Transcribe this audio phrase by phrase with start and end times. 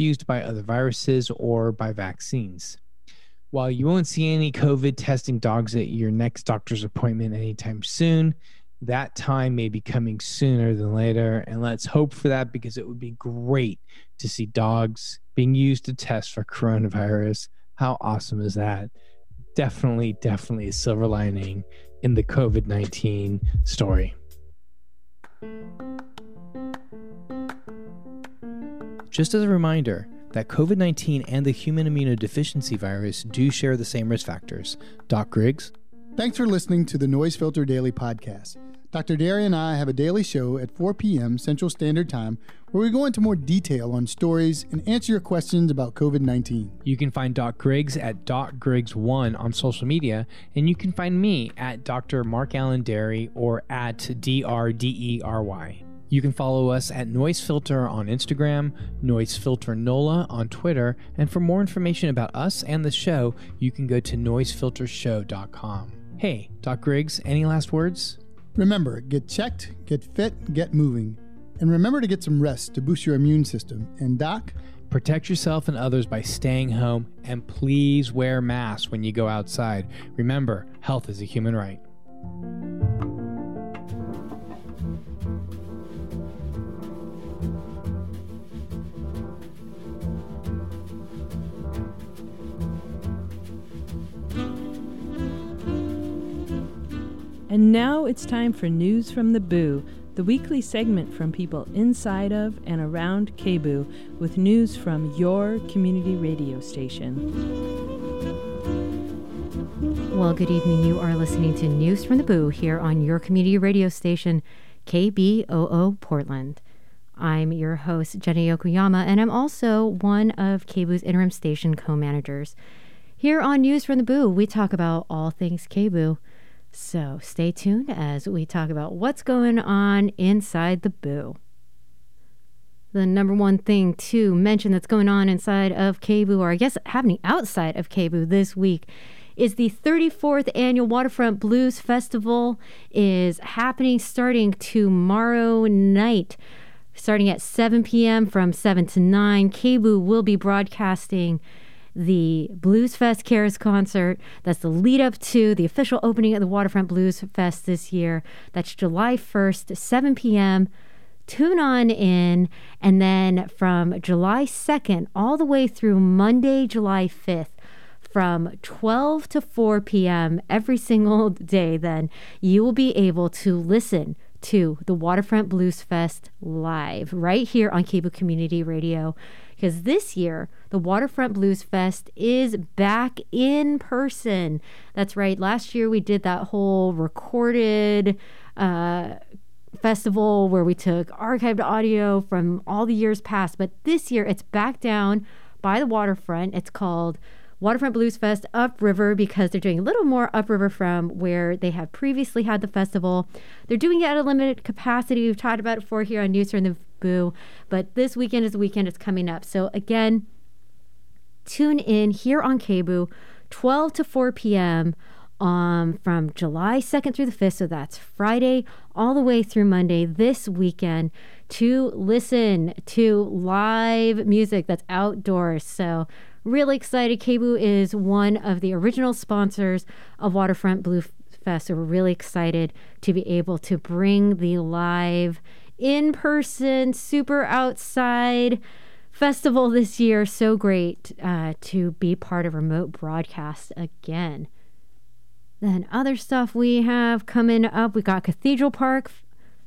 [0.00, 2.78] infused by other viruses or by vaccines.
[3.50, 8.34] While you won't see any COVID testing dogs at your next doctor's appointment anytime soon,
[8.80, 11.44] that time may be coming sooner than later.
[11.46, 13.78] And let's hope for that because it would be great
[14.20, 17.48] to see dogs being used to test for coronavirus.
[17.74, 18.88] How awesome is that?
[19.54, 21.62] Definitely, definitely a silver lining
[22.02, 24.14] in the COVID 19 story.
[29.10, 33.84] Just as a reminder that COVID 19 and the human immunodeficiency virus do share the
[33.84, 34.76] same risk factors.
[35.08, 35.72] Doc Griggs.
[36.16, 38.56] Thanks for listening to the Noise Filter Daily Podcast.
[38.92, 39.16] Dr.
[39.16, 41.38] Derry and I have a daily show at 4 p.m.
[41.38, 42.38] Central Standard Time
[42.72, 46.70] where we go into more detail on stories and answer your questions about COVID 19.
[46.84, 51.20] You can find Doc Griggs at Doc Griggs1 on social media, and you can find
[51.20, 52.22] me at Dr.
[52.22, 55.89] Mark Allen Derry or at DRDERY.
[56.10, 61.30] You can follow us at Noise Filter on Instagram, Noise Filter NOLA on Twitter, and
[61.30, 65.92] for more information about us and the show, you can go to noisefiltershow.com.
[66.18, 68.18] Hey, Doc Griggs, any last words?
[68.56, 71.16] Remember, get checked, get fit, get moving.
[71.60, 73.88] And remember to get some rest to boost your immune system.
[73.98, 74.52] And, Doc,
[74.90, 79.86] Protect yourself and others by staying home, and please wear masks when you go outside.
[80.16, 81.80] Remember, health is a human right.
[97.50, 99.84] And now it's time for News from the Boo,
[100.14, 106.14] the weekly segment from people inside of and around KBOO with news from your community
[106.14, 107.16] radio station.
[110.16, 110.84] Well, good evening.
[110.84, 114.44] You are listening to News from the Boo here on your community radio station,
[114.86, 116.62] KBOO Portland.
[117.18, 122.54] I'm your host, Jenny Yokoyama, and I'm also one of KBOO's interim station co managers.
[123.16, 126.18] Here on News from the Boo, we talk about all things KBOO.
[126.72, 131.36] So stay tuned as we talk about what's going on inside the boo.
[132.92, 136.76] The number one thing to mention that's going on inside of KBOO, or I guess
[136.86, 138.88] happening outside of KBOO this week,
[139.36, 142.58] is the 34th annual Waterfront Blues Festival
[142.90, 146.36] is happening starting tomorrow night.
[146.94, 148.26] Starting at 7 p.m.
[148.26, 151.40] from 7 to 9, KBOO will be broadcasting
[151.94, 154.20] the Blues Fest Cares concert.
[154.42, 158.22] That's the lead up to the official opening of the Waterfront Blues Fest this year.
[158.52, 160.68] That's July 1st, 7 p.m.
[161.26, 162.48] Tune on in.
[162.80, 167.54] And then from July 2nd all the way through Monday, July 5th,
[168.00, 170.40] from 12 to 4 p.m.
[170.48, 176.30] every single day, then you will be able to listen to the Waterfront Blues Fest
[176.40, 179.14] live right here on KBOO Community Radio
[179.54, 184.60] because this year the Waterfront Blues Fest is back in person.
[184.94, 185.38] That's right.
[185.38, 188.16] Last year we did that whole recorded
[188.56, 189.16] uh,
[189.80, 194.42] festival where we took archived audio from all the years past, but this year it's
[194.42, 195.26] back down
[195.60, 196.54] by the waterfront.
[196.54, 197.18] It's called
[197.60, 201.92] Waterfront Blues Fest upriver because they're doing a little more upriver from where they have
[201.92, 203.28] previously had the festival.
[203.68, 205.26] They're doing it at a limited capacity.
[205.26, 207.34] We've talked about it before here on News from the Boo,
[207.68, 209.44] but this weekend is the weekend it's coming up.
[209.44, 210.26] So again,
[211.44, 213.08] tune in here on KBOO,
[213.50, 214.94] 12 to 4 p.m.
[215.40, 217.54] Um, from July 2nd through the 5th.
[217.54, 221.10] So that's Friday all the way through Monday this weekend
[221.48, 225.64] to listen to live music that's outdoors.
[225.64, 226.06] So
[226.44, 227.20] Really excited.
[227.20, 229.84] KBOO is one of the original sponsors
[230.18, 231.02] of Waterfront Blue
[231.44, 231.66] Fest.
[231.66, 235.40] So we're really excited to be able to bring the live,
[235.76, 238.58] in person, super outside
[239.12, 240.24] festival this year.
[240.24, 244.48] So great uh, to be part of remote broadcast again.
[245.60, 247.94] Then other stuff we have coming up.
[247.94, 249.12] We got Cathedral Park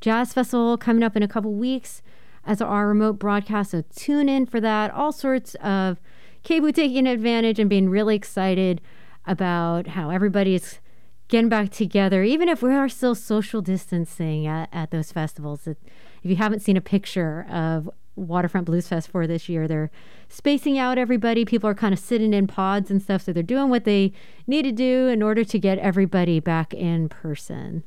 [0.00, 2.00] Jazz Festival coming up in a couple weeks
[2.46, 3.70] as our remote broadcast.
[3.72, 4.90] So tune in for that.
[4.90, 5.98] All sorts of
[6.44, 8.80] KBOO taking advantage and being really excited
[9.26, 10.80] about how everybody's
[11.28, 15.66] getting back together, even if we are still social distancing at, at those festivals.
[15.66, 15.76] If
[16.22, 19.90] you haven't seen a picture of Waterfront Blues Fest for this year, they're
[20.28, 21.44] spacing out everybody.
[21.44, 23.22] People are kind of sitting in pods and stuff.
[23.22, 24.12] So they're doing what they
[24.46, 27.84] need to do in order to get everybody back in person.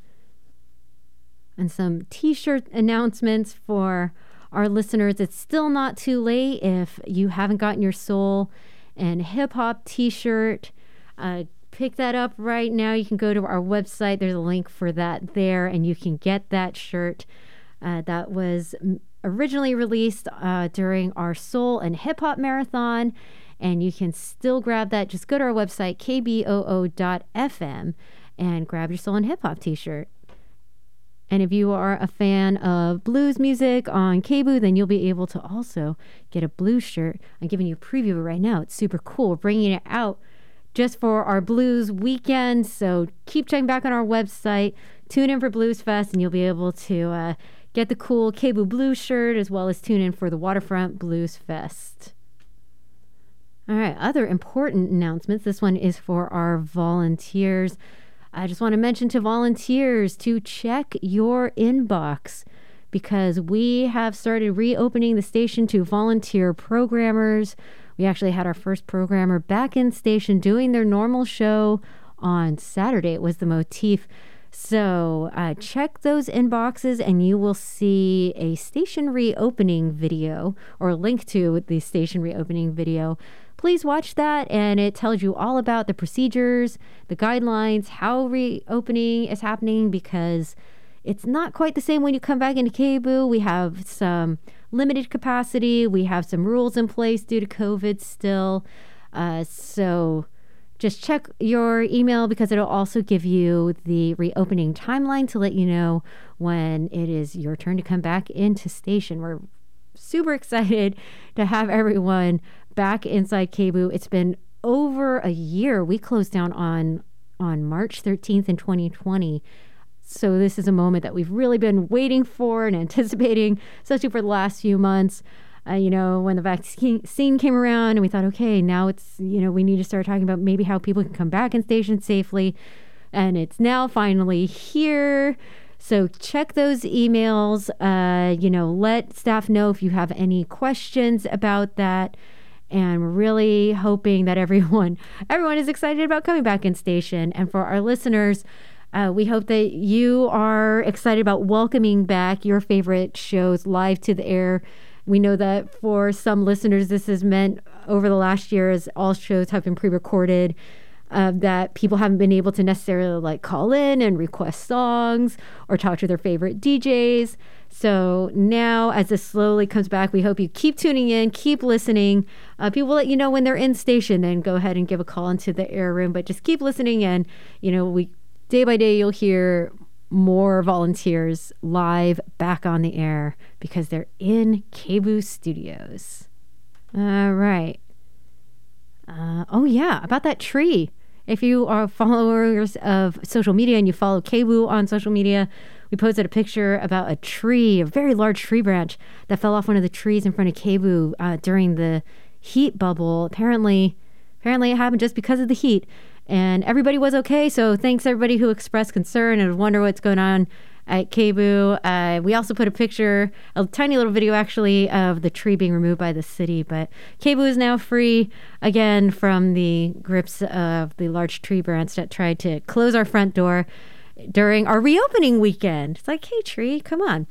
[1.57, 4.13] And some t shirt announcements for
[4.51, 8.49] our listeners, it's still not too late if you haven't gotten your soul
[8.95, 10.71] and hip hop t shirt.
[11.17, 12.94] Uh, pick that up right now.
[12.94, 16.17] You can go to our website, there's a link for that there, and you can
[16.17, 17.25] get that shirt.
[17.81, 18.73] Uh, that was
[19.23, 23.13] originally released uh, during our soul and hip hop marathon.
[23.59, 25.09] And you can still grab that.
[25.09, 27.93] Just go to our website, kboo.fm,
[28.38, 30.07] and grab your soul and hip hop t shirt.
[31.29, 35.27] And if you are a fan of blues music on KBOO, then you'll be able
[35.27, 35.97] to also
[36.31, 37.19] get a blue shirt.
[37.41, 38.62] I'm giving you a preview right now.
[38.62, 39.31] It's super cool.
[39.31, 40.19] We're bringing it out
[40.74, 42.65] just for our blues weekend.
[42.68, 44.74] So keep checking back on our website.
[45.09, 47.33] Tune in for Blues Fest, and you'll be able to uh,
[47.74, 51.35] get the cool KBOO blue shirt as well as tune in for the Waterfront Blues
[51.35, 52.13] Fest.
[53.69, 55.44] All right, other important announcements.
[55.44, 57.77] This one is for our volunteers.
[58.38, 62.44] I just want to mention to volunteers to check your inbox
[62.92, 67.56] because we have started reopening the station to volunteer programmers.
[67.98, 71.81] We actually had our first programmer back in station doing their normal show
[72.19, 73.16] on Saturday.
[73.16, 74.07] It was the motif.
[74.51, 81.25] So uh, check those inboxes and you will see a station reopening video or link
[81.28, 83.18] to the station reopening video
[83.57, 84.50] please watch that.
[84.50, 86.77] And it tells you all about the procedures,
[87.07, 90.56] the guidelines, how reopening is happening because
[91.04, 93.27] it's not quite the same when you come back into KBOO.
[93.27, 94.38] We have some
[94.71, 98.65] limited capacity, we have some rules in place due to COVID still.
[99.13, 100.25] Uh, so
[100.80, 105.65] just check your email because it'll also give you the reopening timeline to let you
[105.65, 106.03] know
[106.38, 109.21] when it is your turn to come back into station.
[109.21, 109.39] We're
[109.95, 110.95] super excited
[111.36, 112.42] to have everyone
[112.77, 113.91] back inside KBOO.
[113.91, 115.83] It's been over a year.
[115.83, 117.03] We closed down on
[117.39, 119.44] on March 13th in 2020.
[120.01, 124.21] So this is a moment that we've really been waiting for and anticipating, especially for
[124.21, 125.21] the last few months.
[125.68, 127.01] Uh, you know, when the vaccine
[127.38, 130.24] came around, and we thought, okay, now it's you know we need to start talking
[130.24, 132.56] about maybe how people can come back in station safely,
[133.12, 135.35] and it's now finally here.
[135.79, 137.69] So check those emails.
[137.81, 142.15] Uh, you know, let staff know if you have any questions about that
[142.69, 144.97] and we're really hoping that everyone
[145.29, 147.31] everyone is excited about coming back in station.
[147.33, 148.43] And for our listeners
[148.93, 154.13] uh, we hope that you are excited about welcoming back your favorite shows live to
[154.13, 154.61] the air.
[155.05, 159.13] We know that for some listeners this has meant over the last year as all
[159.13, 160.55] shows have been pre-recorded
[161.09, 165.37] uh, that people haven't been able to necessarily like call in and request songs
[165.69, 167.37] or talk to their favorite djs
[167.69, 172.25] so now, as this slowly comes back, we hope you keep tuning in, keep listening.
[172.57, 175.03] Uh, people let you know when they're in station, then go ahead and give a
[175.05, 176.11] call into the air room.
[176.11, 177.27] But just keep listening, and
[177.61, 178.09] you know, we
[178.49, 179.71] day by day you'll hear
[180.09, 186.27] more volunteers live back on the air because they're in KBOO Studios.
[186.95, 187.79] All right.
[189.07, 190.89] Uh, oh yeah, about that tree.
[191.25, 195.49] If you are followers of social media and you follow KBOO on social media,
[195.92, 198.98] we posted a picture about a tree, a very large tree branch
[199.28, 202.04] that fell off one of the trees in front of KBOO uh, during the
[202.39, 203.25] heat bubble.
[203.25, 203.98] Apparently,
[204.39, 205.86] apparently it happened just because of the heat,
[206.28, 207.50] and everybody was okay.
[207.50, 210.48] So thanks everybody who expressed concern and wonder what's going on
[210.88, 211.80] at KBOO.
[211.84, 215.74] Uh, we also put a picture, a tiny little video actually, of the tree being
[215.74, 216.63] removed by the city.
[216.63, 216.89] But
[217.22, 218.30] KBOO is now free
[218.62, 223.34] again from the grips of the large tree branch that tried to close our front
[223.34, 223.68] door
[224.31, 225.97] during our reopening weekend.
[225.97, 227.27] It's like, hey, tree, come on.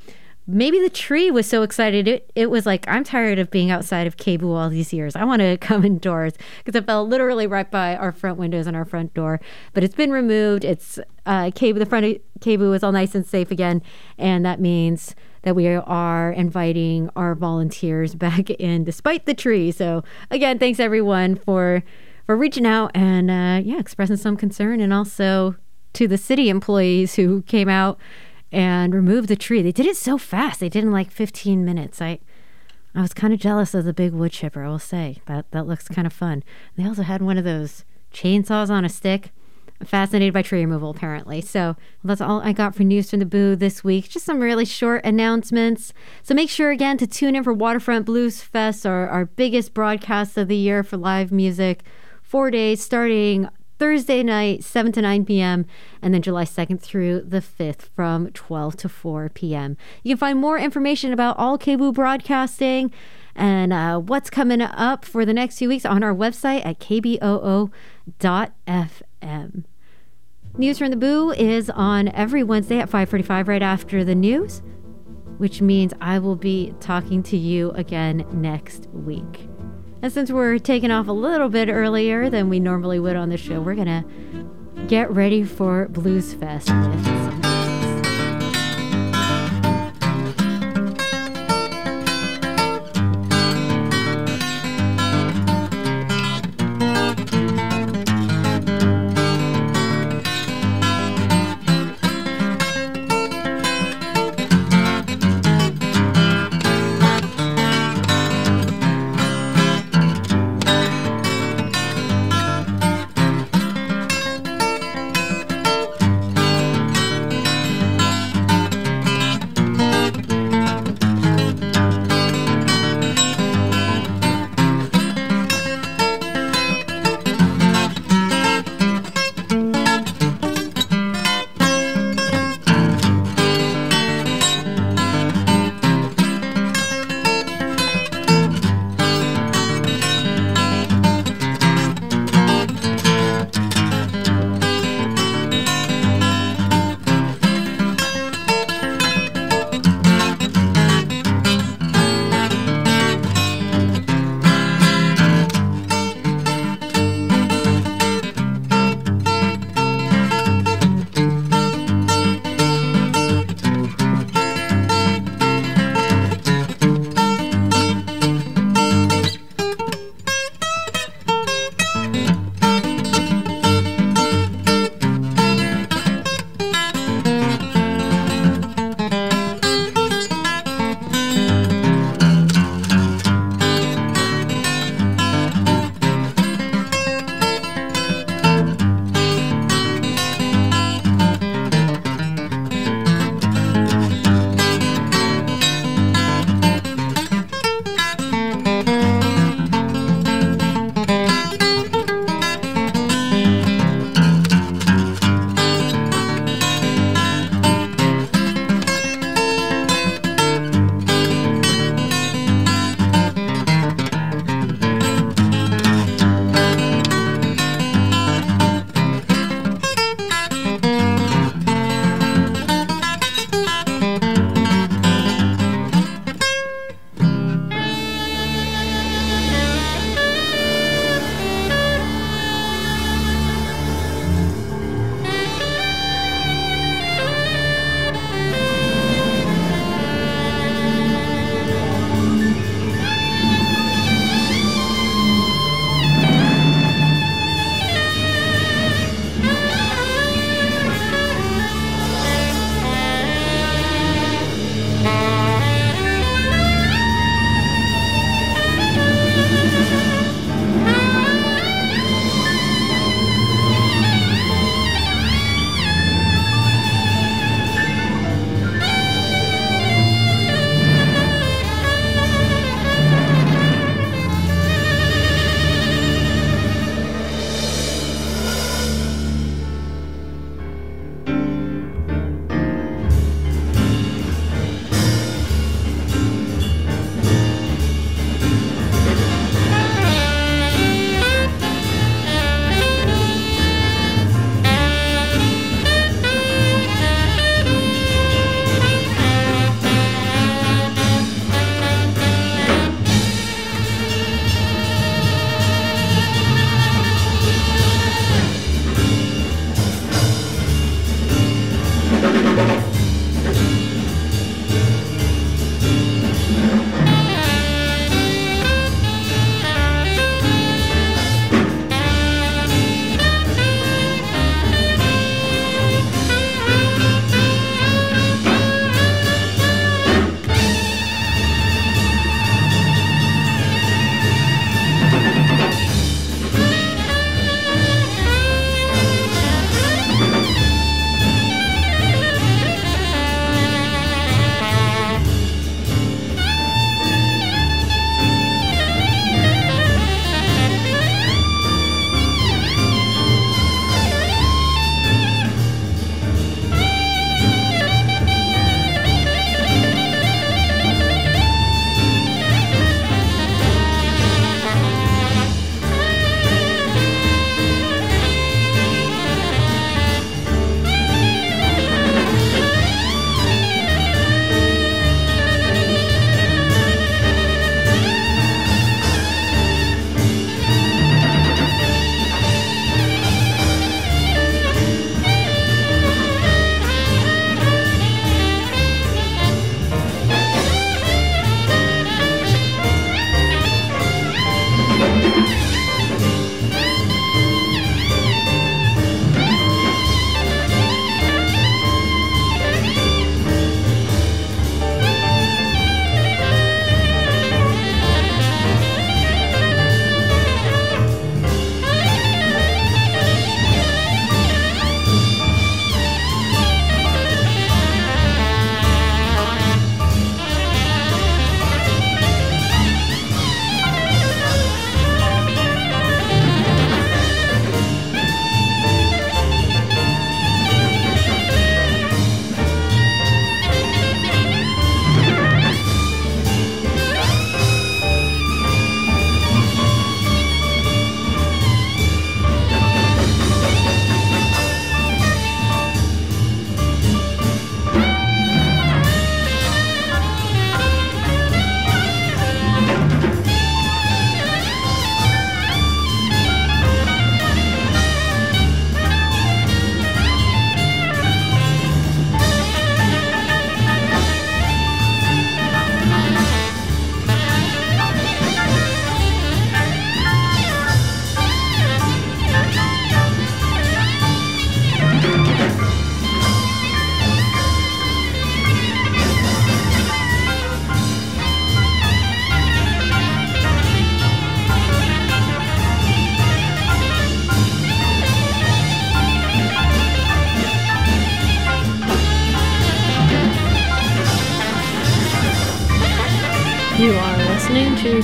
[0.49, 2.07] Maybe the tree was so excited.
[2.07, 5.17] It, it was like, I'm tired of being outside of KBOO all these years.
[5.17, 6.35] I want to come indoors
[6.65, 9.41] because it fell literally right by our front windows and our front door.
[9.73, 10.65] But it's been removed.
[10.65, 13.83] It's uh, the front of KBOO is all nice and safe again.
[14.19, 19.73] And that means that we are inviting our volunteers back in despite the tree.
[19.73, 21.83] So, again, thanks everyone for
[22.27, 25.55] for reaching out and uh, yeah, expressing some concern and also
[25.97, 27.99] to the city employees who came out
[28.53, 29.63] and removed the tree.
[29.63, 30.61] They did it so fast.
[30.61, 32.03] They did in like 15 minutes.
[32.03, 32.19] I
[32.95, 35.19] I was kind of jealous of the big wood chipper, I will say.
[35.27, 36.45] That that looks kind of fun.
[36.77, 39.33] They also had one of those chainsaws on a stick.
[39.81, 41.41] I'm fascinated by tree removal, apparently.
[41.41, 44.09] So that's all I got for news from the boo this week.
[44.09, 45.95] Just some really short announcements.
[46.23, 50.37] So make sure again to tune in for Waterfront Blues Fest, our, our biggest broadcast
[50.39, 51.83] of the year for live music.
[52.23, 55.67] Four days starting Thursday night, 7 to 9 p.m.,
[56.01, 59.77] and then July 2nd through the 5th from 12 to 4 p.m.
[60.03, 62.93] You can find more information about all KBOO broadcasting
[63.35, 67.71] and uh, what's coming up for the next few weeks on our website at kboo.fm.
[70.59, 74.63] News from the Boo is on every Wednesday at 5:45 right after the news,
[75.37, 79.51] which means I will be talking to you again next week.
[80.07, 83.37] And since we're taking off a little bit earlier than we normally would on the
[83.37, 86.69] show, we're going to get ready for Blues Fest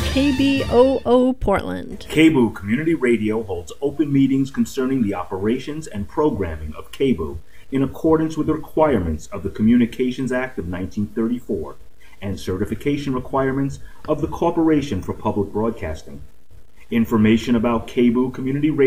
[0.00, 2.06] KBOO Portland.
[2.08, 7.38] KBOO Community Radio holds open meetings concerning the operations and programming of KBOO
[7.70, 11.76] in accordance with the requirements of the Communications Act of 1934
[12.22, 16.22] and certification requirements of the Corporation for Public Broadcasting.
[16.90, 18.80] Information about KBOO Community Radio